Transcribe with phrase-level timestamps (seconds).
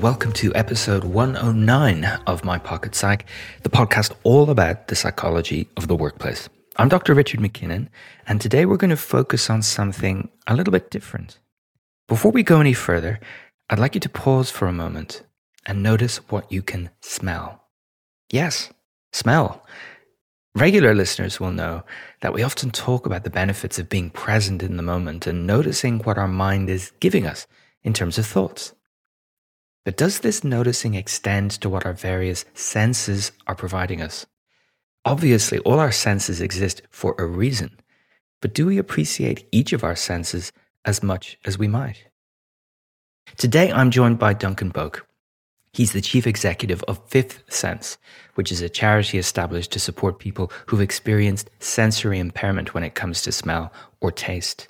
[0.00, 3.26] welcome to episode 109 of My Pocket Psych,
[3.64, 6.48] the podcast all about the psychology of the workplace.
[6.76, 7.12] I'm Dr.
[7.12, 7.90] Richard MacKinnon,
[8.26, 11.38] and today we're going to focus on something a little bit different.
[12.08, 13.20] Before we go any further,
[13.68, 15.22] I'd like you to pause for a moment
[15.66, 17.62] and notice what you can smell.
[18.32, 18.72] Yes,
[19.12, 19.66] smell.
[20.54, 21.84] Regular listeners will know
[22.22, 25.98] that we often talk about the benefits of being present in the moment and noticing
[25.98, 27.46] what our mind is giving us
[27.82, 28.72] in terms of thoughts.
[29.90, 34.24] But does this noticing extend to what our various senses are providing us?
[35.04, 37.76] Obviously, all our senses exist for a reason,
[38.40, 40.52] but do we appreciate each of our senses
[40.84, 42.06] as much as we might?
[43.36, 45.00] Today, I'm joined by Duncan Boak.
[45.72, 47.98] He's the chief executive of Fifth Sense,
[48.36, 53.22] which is a charity established to support people who've experienced sensory impairment when it comes
[53.22, 54.68] to smell or taste.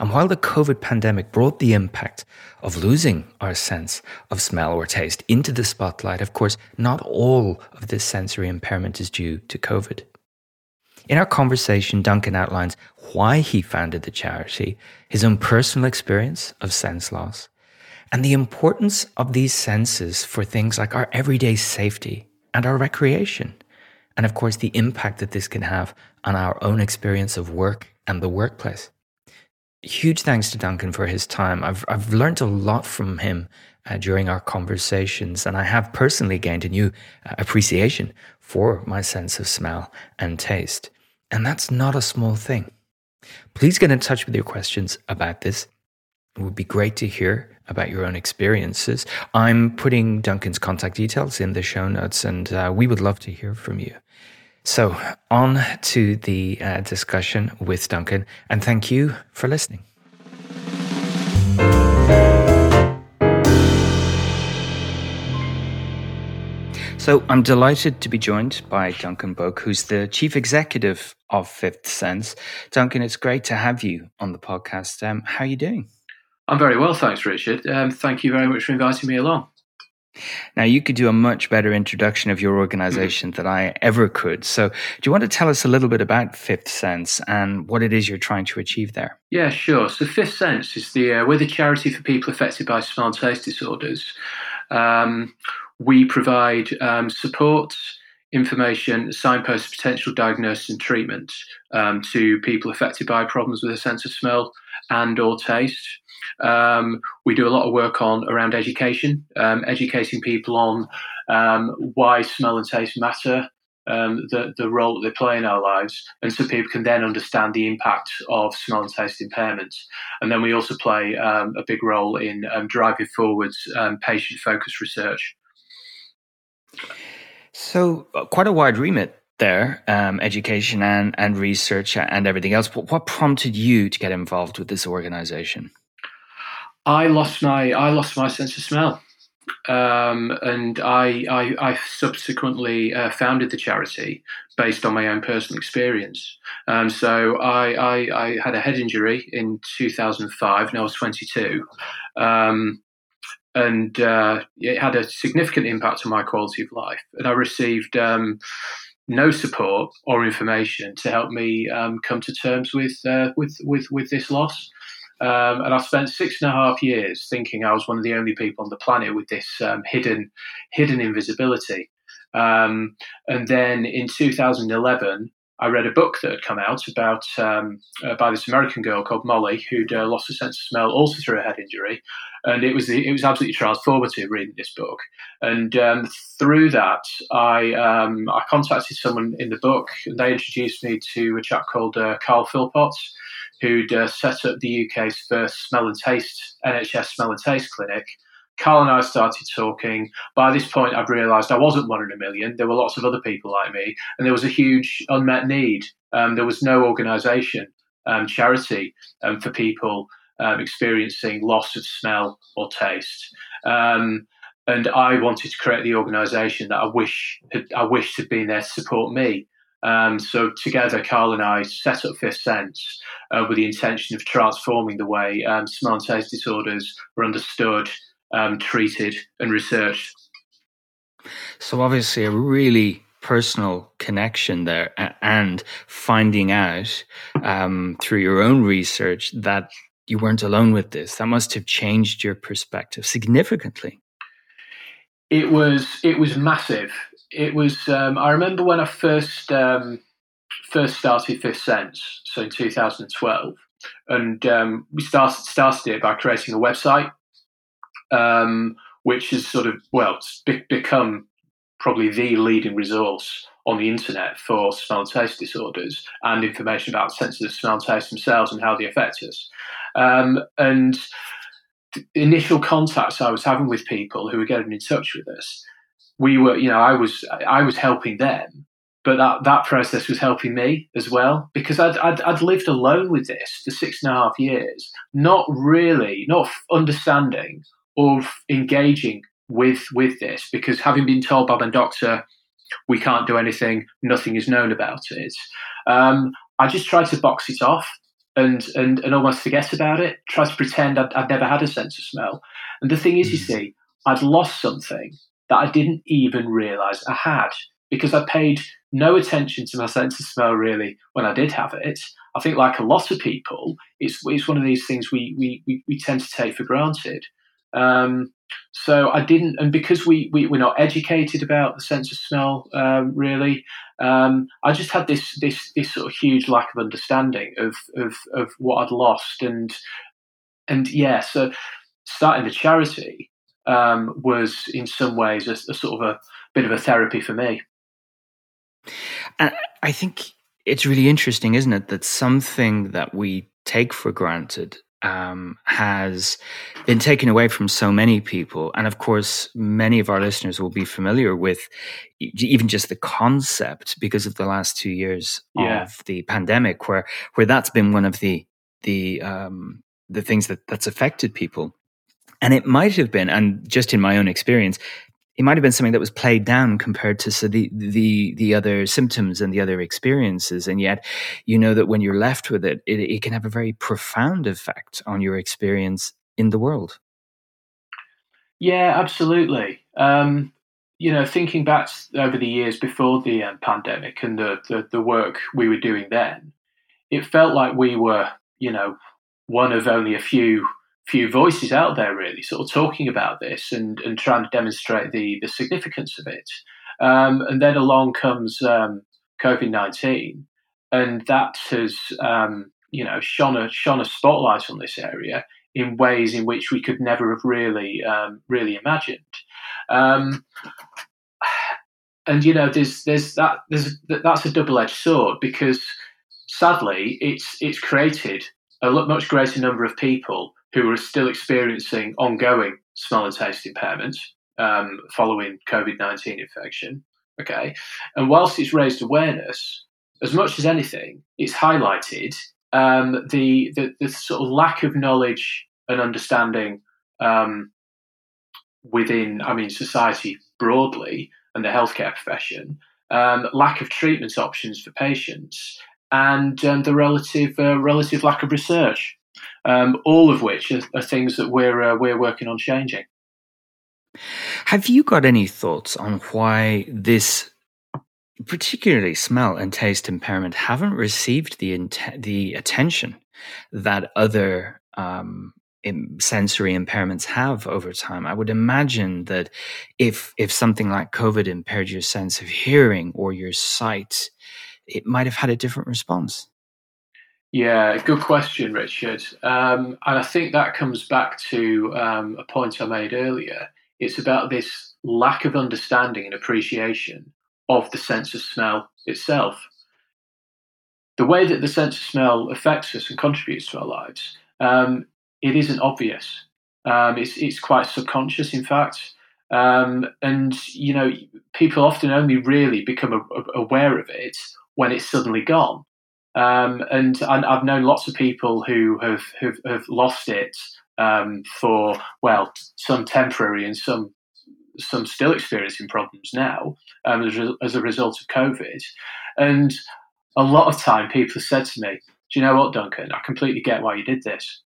[0.00, 2.24] And while the COVID pandemic brought the impact
[2.62, 7.60] of losing our sense of smell or taste into the spotlight, of course, not all
[7.72, 10.04] of this sensory impairment is due to COVID.
[11.10, 12.78] In our conversation, Duncan outlines
[13.12, 14.78] why he founded the charity,
[15.10, 17.50] his own personal experience of sense loss,
[18.10, 23.54] and the importance of these senses for things like our everyday safety and our recreation.
[24.16, 27.88] And of course, the impact that this can have on our own experience of work
[28.06, 28.90] and the workplace
[29.82, 31.64] huge thanks to Duncan for his time.
[31.64, 33.48] I've I've learned a lot from him
[33.86, 36.92] uh, during our conversations, and I have personally gained a new
[37.26, 40.90] uh, appreciation for my sense of smell and taste.
[41.30, 42.70] And that's not a small thing.
[43.54, 45.66] Please get in touch with your questions about this.
[46.36, 49.06] It would be great to hear about your own experiences.
[49.34, 53.30] I'm putting Duncan's contact details in the show notes, and uh, we would love to
[53.30, 53.94] hear from you.
[54.64, 54.94] So,
[55.30, 59.84] on to the uh, discussion with Duncan, and thank you for listening.
[66.98, 71.86] So, I'm delighted to be joined by Duncan Boak, who's the chief executive of Fifth
[71.86, 72.36] Sense.
[72.70, 75.02] Duncan, it's great to have you on the podcast.
[75.02, 75.88] Um, how are you doing?
[76.48, 77.66] I'm very well, thanks, Richard.
[77.66, 79.48] Um, thank you very much for inviting me along.
[80.56, 84.44] Now, you could do a much better introduction of your organization than I ever could.
[84.44, 87.82] So, do you want to tell us a little bit about Fifth Sense and what
[87.82, 89.18] it is you're trying to achieve there?
[89.30, 89.88] Yeah, sure.
[89.88, 93.44] So, Fifth Sense is the uh, we're the charity for people affected by smell taste
[93.44, 94.12] disorders.
[94.70, 95.34] Um,
[95.78, 97.76] we provide um, support,
[98.32, 101.32] information, signposts, potential diagnosis, and treatment
[101.72, 104.52] um, to people affected by problems with a sense of smell
[104.90, 105.86] and or taste.
[106.38, 110.86] Um, we do a lot of work on around education, um, educating people on
[111.28, 113.48] um, why smell and taste matter,
[113.86, 117.02] um, the, the role that they play in our lives, and so people can then
[117.02, 119.76] understand the impact of smell and taste impairments.
[120.20, 123.58] And then we also play um, a big role in um, driving forwards
[124.02, 125.36] patient focused research.
[127.52, 132.74] So, uh, quite a wide remit there, um, education and, and research and everything else.
[132.74, 135.72] What prompted you to get involved with this organization?
[136.86, 139.02] I lost my I lost my sense of smell,
[139.68, 144.22] um, and I I, I subsequently uh, founded the charity
[144.56, 146.38] based on my own personal experience.
[146.68, 151.64] Um, so I, I, I had a head injury in 2005, and I was 22.
[152.18, 152.82] Um,
[153.54, 157.00] and uh, it had a significant impact on my quality of life.
[157.14, 158.38] And I received um,
[159.08, 163.86] no support or information to help me um, come to terms with uh, with with
[163.90, 164.70] with this loss.
[165.20, 168.14] Um, and I spent six and a half years thinking I was one of the
[168.14, 170.30] only people on the planet with this um, hidden
[170.72, 171.90] hidden invisibility.
[172.32, 172.96] Um,
[173.28, 175.30] and then in 2011,
[175.60, 179.04] I read a book that had come out about um, uh, by this American girl
[179.04, 182.02] called Molly who'd uh, lost her sense of smell also through a head injury,
[182.44, 184.98] and it was it was absolutely transformative reading this book.
[185.42, 186.08] And um,
[186.38, 191.36] through that, I um, I contacted someone in the book, and they introduced me to
[191.36, 192.96] a chap called uh, Carl Philpotts,
[193.60, 198.06] who'd uh, set up the UK's first smell and taste NHS smell and taste clinic.
[198.58, 200.10] Carl and I started talking.
[200.36, 202.56] By this point, I'd realised I wasn't one in a million.
[202.56, 205.84] There were lots of other people like me, and there was a huge unmet need.
[206.12, 207.66] Um, there was no organisation,
[208.06, 210.06] um, charity um, for people
[210.40, 213.28] um, experiencing loss of smell or taste.
[213.64, 214.26] Um,
[214.66, 218.46] and I wanted to create the organisation that I wish had, I wished had been
[218.46, 219.46] there to support me.
[219.82, 223.00] Um, so together, Carl and I set up Fifth Sense
[223.30, 227.88] uh, with the intention of transforming the way um, smell and taste disorders were understood,
[228.34, 230.14] um, treated, and researched.
[231.58, 234.92] So obviously, a really personal connection there,
[235.22, 237.04] and finding out
[237.42, 239.70] um, through your own research that
[240.06, 241.16] you weren't alone with this.
[241.16, 244.00] That must have changed your perspective significantly.
[245.30, 246.92] It was it was massive.
[247.30, 247.88] It was.
[247.88, 250.00] Um, I remember when I first um,
[250.70, 253.54] first started Fifth Sense, so in 2012,
[254.08, 257.10] and um, we started started it by creating a website,
[258.10, 261.26] um, which has sort of well be- become
[261.78, 267.12] probably the leading resource on the internet for smell and taste disorders and information about
[267.12, 269.48] senses of smell and taste themselves and how they affect us.
[269.94, 270.98] Um, and
[271.94, 275.64] the initial contacts I was having with people who were getting in touch with us,
[276.20, 278.66] we were, you know, I was I was helping them,
[279.04, 283.10] but that that process was helping me as well because I'd I'd, I'd lived alone
[283.10, 287.62] with this for six and a half years, not really, not understanding
[287.96, 288.20] or
[288.50, 292.22] engaging with with this because having been told by my doctor
[292.86, 295.32] we can't do anything, nothing is known about it.
[295.86, 297.88] Um, I just tried to box it off
[298.36, 301.66] and, and, and almost forget about it, try to pretend I'd, I'd never had a
[301.66, 302.40] sense of smell.
[302.80, 303.60] And the thing is, you hmm.
[303.60, 303.74] see,
[304.06, 305.18] I'd lost something
[305.50, 307.50] that I didn't even realize I had
[307.90, 308.60] because I paid
[308.92, 311.98] no attention to my sense of smell really when I did have it.
[312.36, 315.62] I think, like a lot of people, it's, it's one of these things we, we,
[315.66, 317.24] we, we tend to take for granted.
[317.72, 318.32] Um,
[318.72, 322.68] so I didn't, and because we, we we're not educated about the sense of smell,
[322.72, 323.64] um, really,
[324.00, 328.14] um, I just had this this this sort of huge lack of understanding of of
[328.34, 329.72] of what I'd lost, and
[330.66, 331.52] and yeah, so
[332.06, 333.29] starting the charity
[333.70, 336.20] um, was in some ways a, a sort of a
[336.54, 337.62] bit of a therapy for me.
[339.38, 339.52] And
[339.82, 340.32] I think
[340.66, 346.36] it's really interesting, isn't it, that something that we take for granted um, has
[346.86, 348.70] been taken away from so many people.
[348.74, 351.60] And of course, many of our listeners will be familiar with
[352.20, 355.84] even just the concept because of the last two years yeah.
[355.84, 358.46] of the pandemic, where where that's been one of the
[358.82, 361.74] the um, the things that that's affected people.
[362.40, 364.78] And it might have been, and just in my own experience,
[365.36, 368.54] it might have been something that was played down compared to so the the the
[368.54, 370.68] other symptoms and the other experiences.
[370.68, 371.04] And yet
[371.46, 374.46] you know that when you're left with it, it it, can have a very profound
[374.46, 376.98] effect on your experience in the world.
[378.58, 379.80] Yeah absolutely.
[379.96, 380.52] Um,
[381.00, 385.00] you know thinking back over the years before the um, pandemic and the, the the
[385.00, 386.52] work we were doing then
[387.10, 388.28] it felt like we were
[388.60, 388.96] you know
[389.46, 390.68] one of only a few
[391.10, 395.10] few voices out there really sort of talking about this and, and trying to demonstrate
[395.10, 396.48] the, the significance of it.
[397.00, 399.02] Um, and then along comes um,
[399.42, 400.46] COVID 19,
[400.92, 405.96] and that has, um, you know, shone a, shone a spotlight on this area in
[405.96, 409.18] ways in which we could never have really, um, really imagined.
[409.88, 410.44] Um,
[412.26, 415.82] and you know, there's there's that there's that's a double edged sword because
[416.48, 418.44] sadly, it's it's created
[418.82, 424.16] a much greater number of people who are still experiencing ongoing smell and taste impairment
[424.58, 427.02] um, following COVID 19 infection.
[427.40, 427.74] Okay.
[428.16, 429.84] And whilst it's raised awareness,
[430.22, 432.34] as much as anything, it's highlighted
[432.72, 436.82] um, the, the, the, sort of lack of knowledge and understanding
[437.20, 437.72] um,
[438.84, 442.78] within, I mean, society broadly and the healthcare profession,
[443.10, 445.80] um, lack of treatment options for patients,
[446.12, 449.16] and um, the relative uh, relative lack of research
[449.64, 453.04] um, all of which are, are, things that we're uh, we're working on changing.
[454.66, 457.50] Have you got any thoughts on why this,
[458.46, 463.16] particularly smell and taste impairment, haven't received the the attention
[463.72, 465.54] that other um,
[466.18, 468.26] sensory impairments have over time.
[468.26, 469.50] I would imagine that
[469.98, 474.30] if if something like COVID impaired your sense of hearing or your sight,
[474.86, 476.49] it might have had a different response.
[477.52, 479.24] Yeah, good question, Richard.
[479.42, 483.68] Um, and I think that comes back to um, a point I made earlier.
[483.98, 487.32] It's about this lack of understanding and appreciation
[487.68, 489.60] of the sense of smell itself.
[491.16, 495.06] The way that the sense of smell affects us and contributes to our lives, um,
[495.42, 496.44] it isn't obvious.
[496.84, 499.14] Um, it's, it's quite subconscious, in fact.
[499.50, 501.10] Um, and, you know,
[501.52, 504.36] people often only really become a, a, aware of it
[504.76, 505.84] when it's suddenly gone.
[506.34, 510.56] Um, and, and, I've known lots of people who have, have, have lost it
[510.96, 514.14] um, for, well, some temporary and some
[514.78, 518.80] some still experiencing problems now um, as, a, as, a, result of COVID.
[519.36, 519.74] And
[520.36, 522.00] a lot of time people have said to me,
[522.32, 523.12] Do you know what, Duncan?
[523.12, 524.62] I completely get why you did this.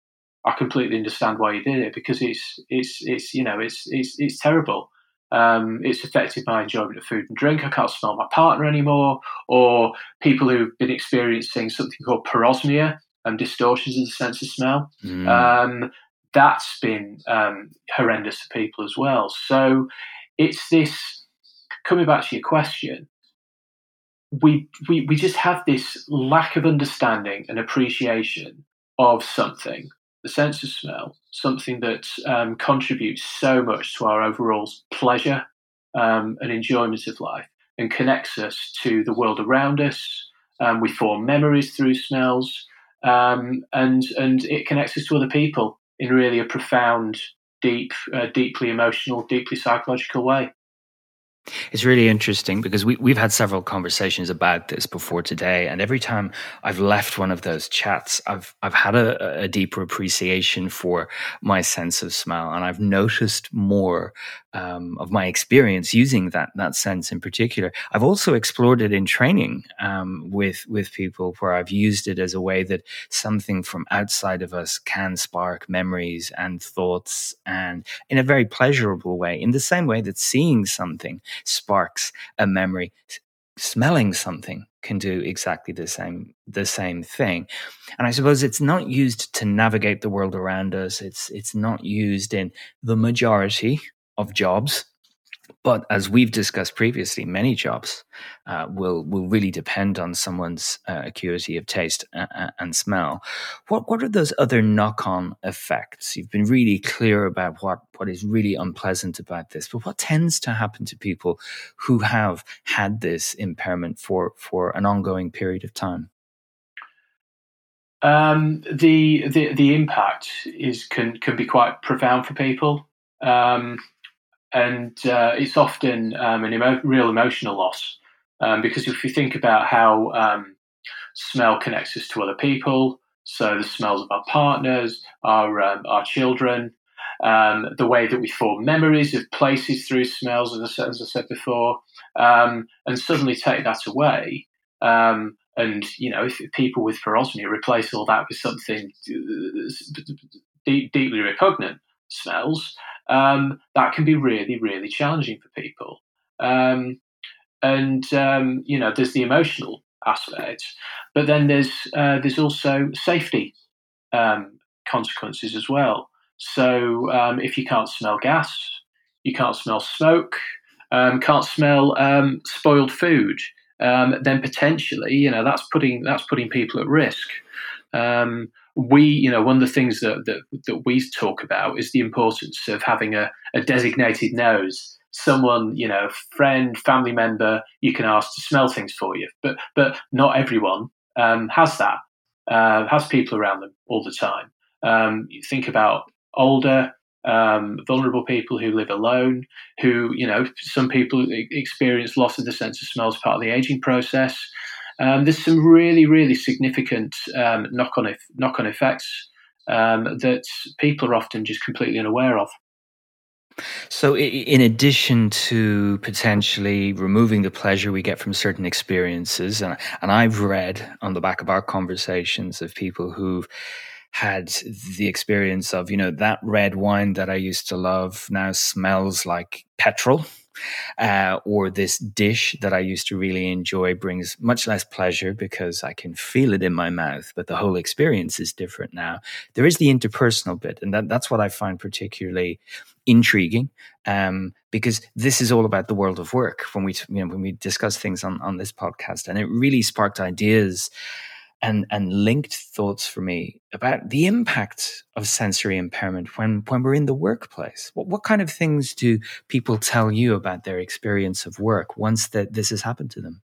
[0.46, 4.16] I completely understand why you did it because it's it's it's you know it's it's
[4.18, 4.90] it's terrible.
[5.32, 7.64] Um, it's affected my enjoyment of food and drink.
[7.64, 9.20] I can't smell my partner anymore.
[9.48, 14.90] Or people who've been experiencing something called parosmia and distortions of the sense of smell.
[15.04, 15.28] Mm.
[15.28, 15.92] Um,
[16.34, 19.30] that's been um, horrendous for people as well.
[19.30, 19.88] So
[20.38, 21.26] it's this
[21.84, 23.08] coming back to your question.
[24.42, 28.64] We, we we just have this lack of understanding and appreciation
[28.98, 29.90] of something,
[30.24, 35.44] the sense of smell, something that um, contributes so much to our overall pleasure
[36.00, 37.48] um, and enjoyment of life,
[37.78, 40.30] and connects us to the world around us.
[40.60, 42.68] Um, we form memories through smells,
[43.04, 47.20] um, and and it connects us to other people in really a profound,
[47.62, 50.52] deep, uh, deeply emotional, deeply psychological way.
[51.72, 55.68] It's really interesting because we, we've had several conversations about this before today.
[55.68, 56.32] And every time
[56.64, 61.10] I've left one of those chats, I've, I've had a, a deeper appreciation for
[61.42, 62.54] my sense of smell.
[62.54, 64.14] And I've noticed more
[64.54, 67.72] um, of my experience using that, that sense in particular.
[67.92, 72.34] I've also explored it in training um, with, with people where I've used it as
[72.34, 78.18] a way that something from outside of us can spark memories and thoughts and in
[78.18, 82.92] a very pleasurable way, in the same way that seeing something sparks a memory.
[83.58, 87.48] Smelling something can do exactly the same the same thing.
[88.00, 91.02] And i suppose it's not used to navigate the world around us.
[91.02, 93.80] It's it's not used in the majority
[94.18, 94.86] of jobs
[95.64, 98.04] but as we've discussed previously, many jobs
[98.48, 102.76] uh, will will really depend on someone's uh, acuity of taste and, uh, uh, and
[102.76, 103.22] smell.
[103.68, 106.18] What what are those other knock on effects?
[106.18, 110.40] You've been really clear about what what is really unpleasant about this, but what tends
[110.42, 111.40] to happen to people
[111.76, 116.10] who have had this impairment for for an ongoing period of time?
[118.04, 122.88] Um, the, the the impact is can can be quite profound for people.
[123.22, 123.78] Um,
[124.54, 127.98] and uh, it's often um, an emo- real emotional loss
[128.42, 130.56] um, because if you think about how um,
[131.14, 136.04] smell connects us to other people, so the smells of our partners, our um, our
[136.04, 136.74] children,
[137.24, 141.06] um, the way that we form memories of places through smells, as I, as I
[141.06, 141.80] said before,
[142.18, 144.48] um, and suddenly take that away.
[144.82, 148.92] and you know, if people with parosmia replace all that with something
[150.66, 151.80] deep, deeply repugnant
[152.12, 152.76] smells,
[153.10, 156.00] um, that can be really, really challenging for people.
[156.40, 157.00] Um,
[157.62, 160.64] and um, you know, there's the emotional aspect,
[161.14, 163.54] but then there's uh, there's also safety
[164.14, 166.10] um, consequences as well.
[166.38, 168.58] So um, if you can't smell gas,
[169.24, 170.38] you can't smell smoke,
[170.92, 171.96] um, can't smell
[172.46, 173.38] spoiled food,
[173.80, 177.30] then potentially, you know, that's putting that's putting people at risk.
[177.94, 181.92] Um, we, you know, one of the things that, that, that we talk about is
[181.92, 187.94] the importance of having a, a designated nose someone, you know, friend, family member, you
[187.94, 189.30] can ask to smell things for you.
[189.44, 190.88] But but not everyone
[191.20, 191.98] um, has that.
[192.50, 194.52] Uh, has people around them all the time.
[194.84, 196.92] Um, you think about older,
[197.24, 199.44] um, vulnerable people who live alone,
[199.80, 203.42] who you know, some people experience loss of the sense of smell as part of
[203.42, 204.40] the aging process.
[205.00, 209.30] Um, there's some really, really significant um, knock-on knock-on effects
[209.68, 210.44] um, that
[210.80, 212.50] people are often just completely unaware of.
[213.90, 220.12] So, in addition to potentially removing the pleasure we get from certain experiences, and, and
[220.12, 223.48] I've read on the back of our conversations of people who've
[224.12, 224.50] had
[224.98, 229.26] the experience of, you know, that red wine that I used to love now smells
[229.26, 230.26] like petrol
[230.98, 235.84] uh, or this dish that I used to really enjoy brings much less pleasure because
[235.84, 239.20] I can feel it in my mouth, but the whole experience is different now.
[239.54, 242.60] There is the interpersonal bit, and that, that's what I find particularly
[243.06, 243.70] intriguing
[244.06, 247.42] um, because this is all about the world of work when we you know when
[247.42, 250.90] we discuss things on on this podcast, and it really sparked ideas
[251.62, 256.96] and and linked thoughts for me about the impact of sensory impairment when when we're
[256.96, 257.92] in the workplace.
[257.94, 262.30] What what kind of things do people tell you about their experience of work once
[262.30, 263.42] that this has happened to them?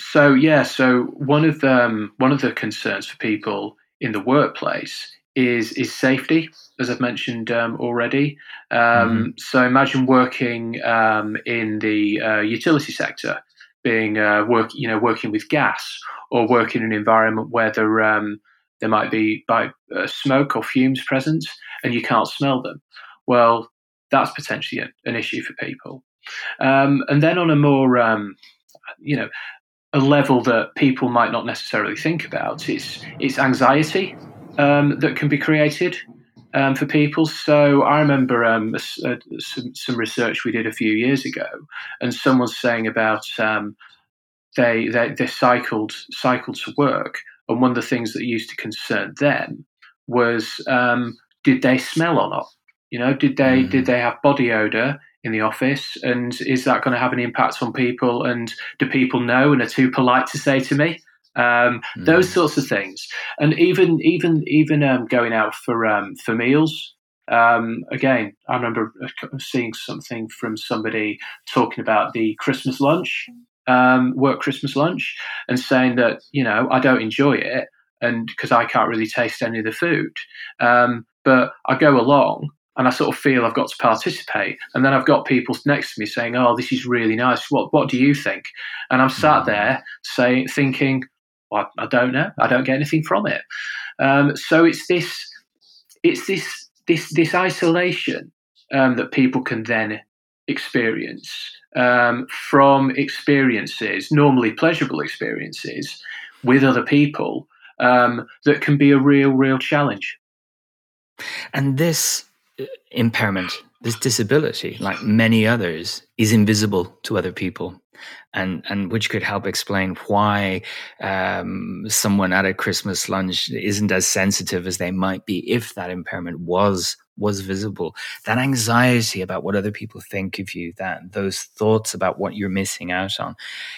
[0.00, 4.20] So yeah, so one of the um, one of the concerns for people in the
[4.20, 8.38] workplace is is safety, as I've mentioned um, already.
[8.70, 9.28] Um, mm-hmm.
[9.38, 13.42] So imagine working um, in the uh, utility sector,
[13.82, 15.98] being uh, work you know working with gas
[16.30, 18.40] or working in an environment where there um,
[18.80, 21.44] there might be by uh, smoke or fumes present
[21.84, 22.80] and you can't smell them.
[23.26, 23.70] Well,
[24.10, 26.02] that's potentially a, an issue for people.
[26.60, 28.36] Um, and then on a more um,
[28.98, 29.28] you know
[29.92, 34.16] a level that people might not necessarily think about is it's anxiety
[34.58, 35.96] um, that can be created
[36.54, 37.26] um, for people.
[37.26, 41.46] So I remember um, a, a, some, some, research we did a few years ago,
[42.00, 43.76] and someone's saying about um,
[44.56, 48.56] they, they they cycled cycled to work, and one of the things that used to
[48.56, 49.64] concern them
[50.06, 52.46] was um, did they smell or not?
[52.90, 53.70] You know, did they mm.
[53.70, 57.20] did they have body odor in the office, and is that going to have an
[57.20, 58.24] impact on people?
[58.24, 61.00] And do people know and are too polite to say to me?
[61.36, 62.04] Um, mm.
[62.04, 63.06] Those sorts of things,
[63.38, 66.94] and even even even um, going out for um, for meals.
[67.30, 68.92] Um, again, I remember
[69.38, 71.18] seeing something from somebody
[71.52, 73.26] talking about the Christmas lunch,
[73.66, 75.16] um, work Christmas lunch,
[75.48, 77.68] and saying that you know I don't enjoy it,
[78.00, 80.12] and because I can't really taste any of the food.
[80.60, 84.56] Um, but I go along and I sort of feel I've got to participate.
[84.74, 87.50] And then I've got people next to me saying, "Oh, this is really nice.
[87.50, 88.44] What what do you think?"
[88.90, 89.46] And I'm sat mm.
[89.46, 91.04] there saying, thinking,
[91.52, 92.30] well, I, don't know.
[92.40, 93.42] I don't get anything from it.
[93.98, 95.14] Um, so it's this,
[96.02, 98.32] it's this this this isolation
[98.72, 100.00] um, that people can then
[100.48, 101.30] experience
[101.76, 106.02] um, from experiences, normally pleasurable experiences,
[106.42, 110.18] with other people um, that can be a real, real challenge.
[111.52, 112.24] And this
[112.60, 117.81] uh, impairment, this disability, like many others, is invisible to other people.
[118.34, 120.62] And, and which could help explain why
[121.00, 125.90] um, someone at a Christmas lunch isn't as sensitive as they might be if that
[125.90, 127.94] impairment was was visible.
[128.24, 132.48] That anxiety about what other people think of you, that those thoughts about what you're
[132.48, 133.36] missing out on.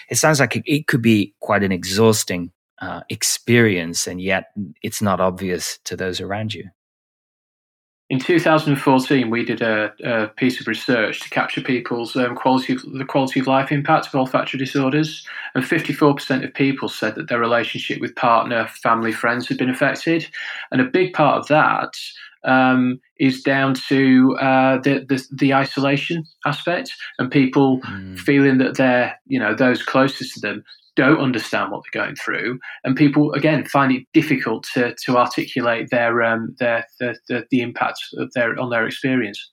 [0.09, 2.51] It sounds like it, it could be quite an exhausting
[2.81, 4.51] uh, experience, and yet
[4.81, 6.69] it's not obvious to those around you.
[8.09, 12.81] In 2014, we did a, a piece of research to capture people's um, quality of,
[12.93, 17.39] the quality of life impact of olfactory disorders, and 54% of people said that their
[17.39, 20.27] relationship with partner, family, friends had been affected,
[20.71, 21.93] and a big part of that
[22.43, 28.19] um, is down to uh, the, the, the isolation aspect and people mm.
[28.19, 30.63] feeling that they're you know those closest to them
[30.95, 35.89] don't understand what they're going through, and people again find it difficult to to articulate
[35.89, 39.51] their um, their the, the, the impact of their on their experience.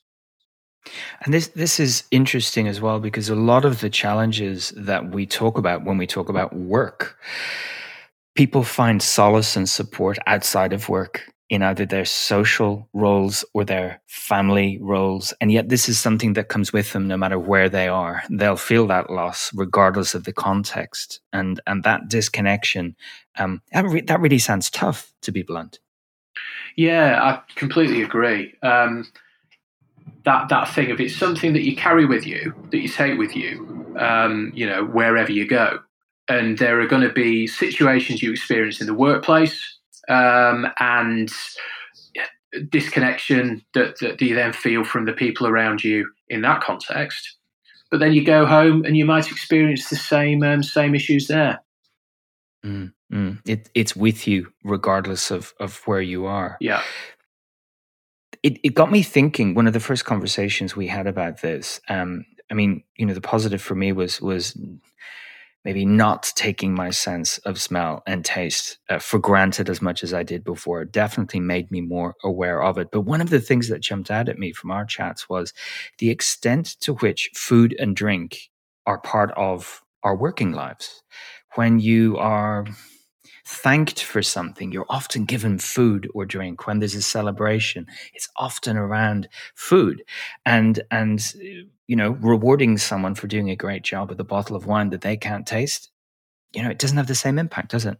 [1.24, 5.26] And this this is interesting as well because a lot of the challenges that we
[5.26, 7.18] talk about when we talk about work,
[8.34, 14.00] people find solace and support outside of work in either their social roles or their
[14.06, 15.34] family roles.
[15.38, 18.22] And yet, this is something that comes with them no matter where they are.
[18.30, 21.20] They'll feel that loss regardless of the context.
[21.30, 22.96] And, and that disconnection,
[23.36, 25.78] um, that, re- that really sounds tough, to be blunt.
[26.74, 28.54] Yeah, I completely agree.
[28.62, 29.12] Um,
[30.24, 33.36] that, that thing of it's something that you carry with you, that you take with
[33.36, 35.80] you, um, you know, wherever you go.
[36.28, 39.71] And there are going to be situations you experience in the workplace
[40.08, 41.30] um, and
[42.68, 47.36] disconnection that, that you then feel from the people around you in that context.
[47.90, 51.60] But then you go home and you might experience the same um, same issues there.
[52.64, 53.38] Mm, mm.
[53.46, 56.56] It, it's with you regardless of, of where you are.
[56.60, 56.82] Yeah.
[58.42, 59.54] It, it got me thinking.
[59.54, 61.80] One of the first conversations we had about this.
[61.88, 64.56] Um, I mean, you know, the positive for me was was
[65.64, 70.12] maybe not taking my sense of smell and taste uh, for granted as much as
[70.12, 72.88] I did before definitely made me more aware of it.
[72.90, 75.52] But one of the things that jumped out at me from our chats was
[75.98, 78.50] the extent to which food and drink
[78.86, 81.02] are part of our working lives.
[81.54, 82.66] When you are
[83.44, 86.66] thanked for something, you're often given food or drink.
[86.66, 90.02] When there's a celebration, it's often around food.
[90.46, 91.20] And and
[91.86, 95.02] you know, rewarding someone for doing a great job with a bottle of wine that
[95.02, 95.90] they can't taste,
[96.54, 97.98] you know, it doesn't have the same impact, does it?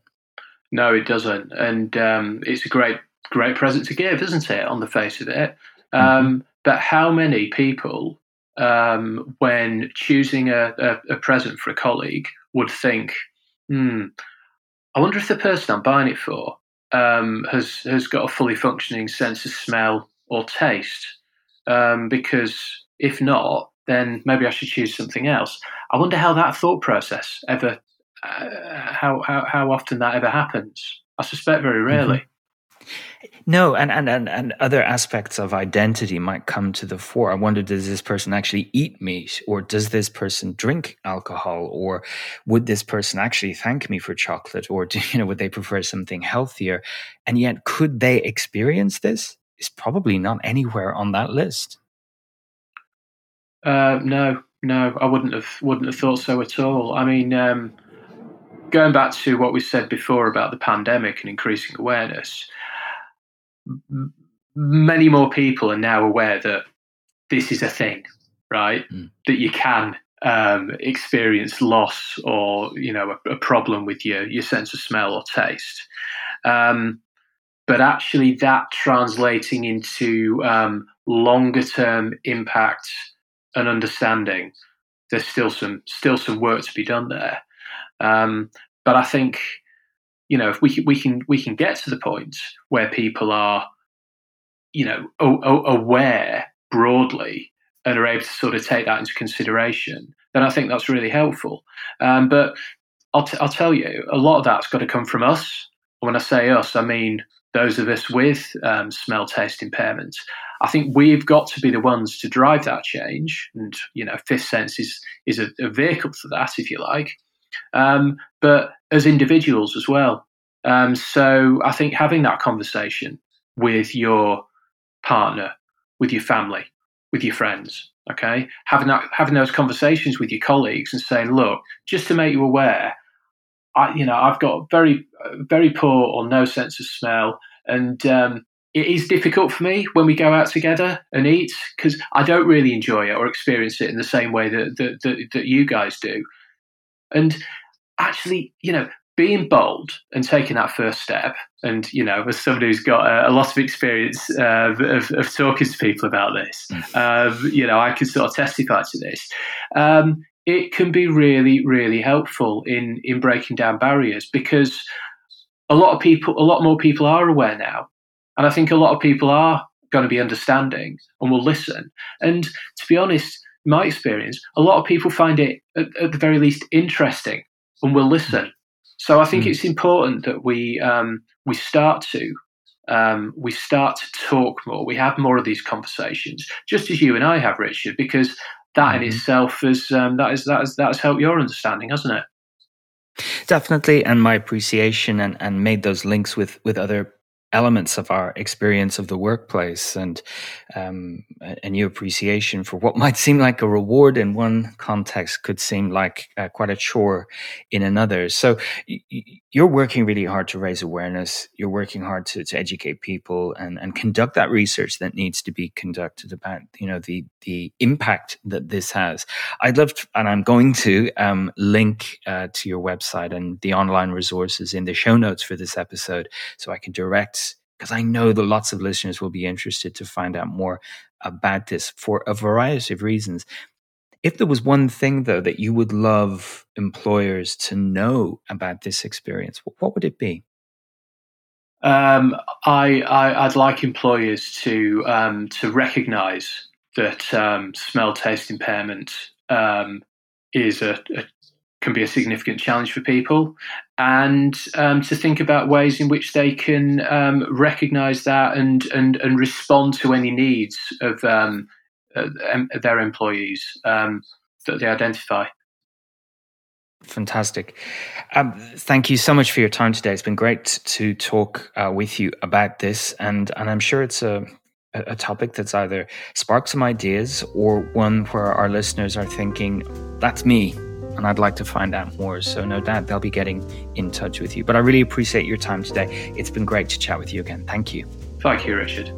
[0.70, 1.52] No, it doesn't.
[1.52, 2.98] And um, it's a great,
[3.30, 5.56] great present to give, isn't it, on the face of it?
[5.92, 6.38] Um, mm-hmm.
[6.64, 8.18] But how many people,
[8.56, 13.14] um, when choosing a, a, a, present for a colleague, would think,
[13.68, 14.06] hmm,
[14.94, 16.56] I wonder if the person I'm buying it for
[16.92, 21.06] um, has, has got a fully functioning sense of smell or taste?
[21.66, 22.60] Um, because
[22.98, 25.60] if not, then maybe I should choose something else.
[25.90, 27.78] I wonder how that thought process ever,
[28.22, 28.48] uh,
[28.92, 31.00] how, how, how often that ever happens.
[31.18, 32.24] I suspect very rarely.
[33.46, 37.30] No, and, and, and, and other aspects of identity might come to the fore.
[37.30, 42.04] I wonder, does this person actually eat meat or does this person drink alcohol or
[42.46, 45.82] would this person actually thank me for chocolate or, do, you know, would they prefer
[45.82, 46.82] something healthier?
[47.26, 49.36] And yet, could they experience this?
[49.58, 51.78] Is probably not anywhere on that list.
[53.64, 56.94] Uh, no, no, I wouldn't have wouldn't have thought so at all.
[56.94, 57.72] I mean, um,
[58.70, 62.48] going back to what we said before about the pandemic and increasing awareness,
[63.92, 64.14] m-
[64.54, 66.64] many more people are now aware that
[67.30, 68.04] this is a thing,
[68.50, 68.88] right?
[68.90, 69.10] Mm.
[69.26, 74.42] That you can um, experience loss or you know a, a, problem with your your
[74.42, 75.82] sense of smell or taste.
[76.44, 77.00] Um,
[77.66, 82.88] but actually, that translating into um, longer term impact
[83.54, 84.52] and understanding,
[85.10, 87.42] there's still some still some work to be done there.
[88.00, 88.50] Um,
[88.84, 89.40] but I think
[90.28, 92.36] you know if we we can we can get to the point
[92.68, 93.66] where people are
[94.72, 97.52] you know aware broadly
[97.84, 101.10] and are able to sort of take that into consideration, then I think that's really
[101.10, 101.64] helpful.
[102.00, 102.54] Um, but
[103.14, 105.68] I'll, t- I'll tell you, a lot of that's got to come from us.
[106.00, 107.22] When I say us, I mean
[107.54, 110.16] those of us with um, smell taste impairments.
[110.62, 114.16] I think we've got to be the ones to drive that change, and you know,
[114.26, 117.12] fifth sense is is a, a vehicle for that, if you like.
[117.74, 120.26] Um, but as individuals as well.
[120.64, 123.18] Um, so I think having that conversation
[123.56, 124.44] with your
[125.02, 125.52] partner,
[126.02, 126.64] with your family,
[127.12, 131.60] with your friends, okay, having that having those conversations with your colleagues and saying, look,
[131.86, 132.94] just to make you aware,
[133.76, 135.06] I, you know, I've got very,
[135.48, 140.06] very poor or no sense of smell, and um, it is difficult for me when
[140.06, 143.90] we go out together and eat because I don't really enjoy it or experience it
[143.90, 146.24] in the same way that, that that, that you guys do.
[147.14, 147.36] And
[148.00, 152.66] actually, you know, being bold and taking that first step, and you know, as somebody
[152.66, 156.66] who's got a, a lot of experience uh, of, of, talking to people about this,
[156.70, 156.96] mm.
[156.96, 159.28] um, you know, I can sort of testify to this.
[159.76, 164.82] Um, it can be really, really helpful in in breaking down barriers because
[165.68, 167.88] a lot of people, a lot more people are aware now,
[168.36, 171.90] and I think a lot of people are going to be understanding and will listen.
[172.20, 176.18] And to be honest, my experience, a lot of people find it at, at the
[176.18, 177.44] very least interesting
[177.82, 178.50] and will listen.
[179.02, 179.48] So I think mm.
[179.48, 182.32] it's important that we um, we start to
[182.86, 184.86] um, we start to talk more.
[184.86, 188.28] We have more of these conversations, just as you and I have, Richard, because
[188.76, 189.02] that mm-hmm.
[189.02, 192.24] in itself is um, that is that is that has helped your understanding, hasn't it?
[193.48, 197.12] Definitely, and my appreciation and, and made those links with with other
[197.52, 200.22] elements of our experience of the workplace and
[200.74, 205.60] um, a, new appreciation for what might seem like a reward in one context could
[205.60, 207.26] seem like uh, quite a chore
[207.70, 208.28] in another.
[208.28, 208.58] So
[209.50, 211.48] you're working really hard to raise awareness.
[211.56, 215.52] You're working hard to, to educate people and, and conduct that research that needs to
[215.52, 219.26] be conducted about you know the the impact that this has.
[219.60, 223.74] I'd love to, and I'm going to um, link uh, to your website and the
[223.74, 227.41] online resources in the show notes for this episode, so I can direct
[227.82, 230.80] because I know that lots of listeners will be interested to find out more
[231.20, 233.44] about this for a variety of reasons.
[234.22, 239.04] If there was one thing, though, that you would love employers to know about this
[239.04, 240.44] experience, what would it be?
[241.82, 249.12] Um, I, I, would like employers to um, to recognise that um, smell taste impairment
[249.48, 250.04] um,
[250.52, 251.24] is a, a,
[251.82, 253.54] can be a significant challenge for people,
[253.98, 259.16] and um, to think about ways in which they can um, recognise that and, and
[259.16, 261.68] and respond to any needs of um,
[262.16, 262.28] uh,
[262.80, 264.22] their employees um,
[264.66, 265.44] that they identify.
[267.02, 267.76] Fantastic.
[268.34, 270.12] Um, thank you so much for your time today.
[270.12, 274.22] It's been great to talk uh, with you about this, and and I'm sure it's
[274.22, 274.46] a
[274.94, 279.82] a topic that's either sparked some ideas or one where our listeners are thinking,
[280.20, 280.74] "That's me."
[281.16, 282.40] And I'd like to find out more.
[282.42, 283.62] So, no doubt they'll be getting
[283.94, 284.64] in touch with you.
[284.64, 286.32] But I really appreciate your time today.
[286.36, 287.64] It's been great to chat with you again.
[287.66, 288.06] Thank you.
[288.40, 289.12] Thank you, Richard.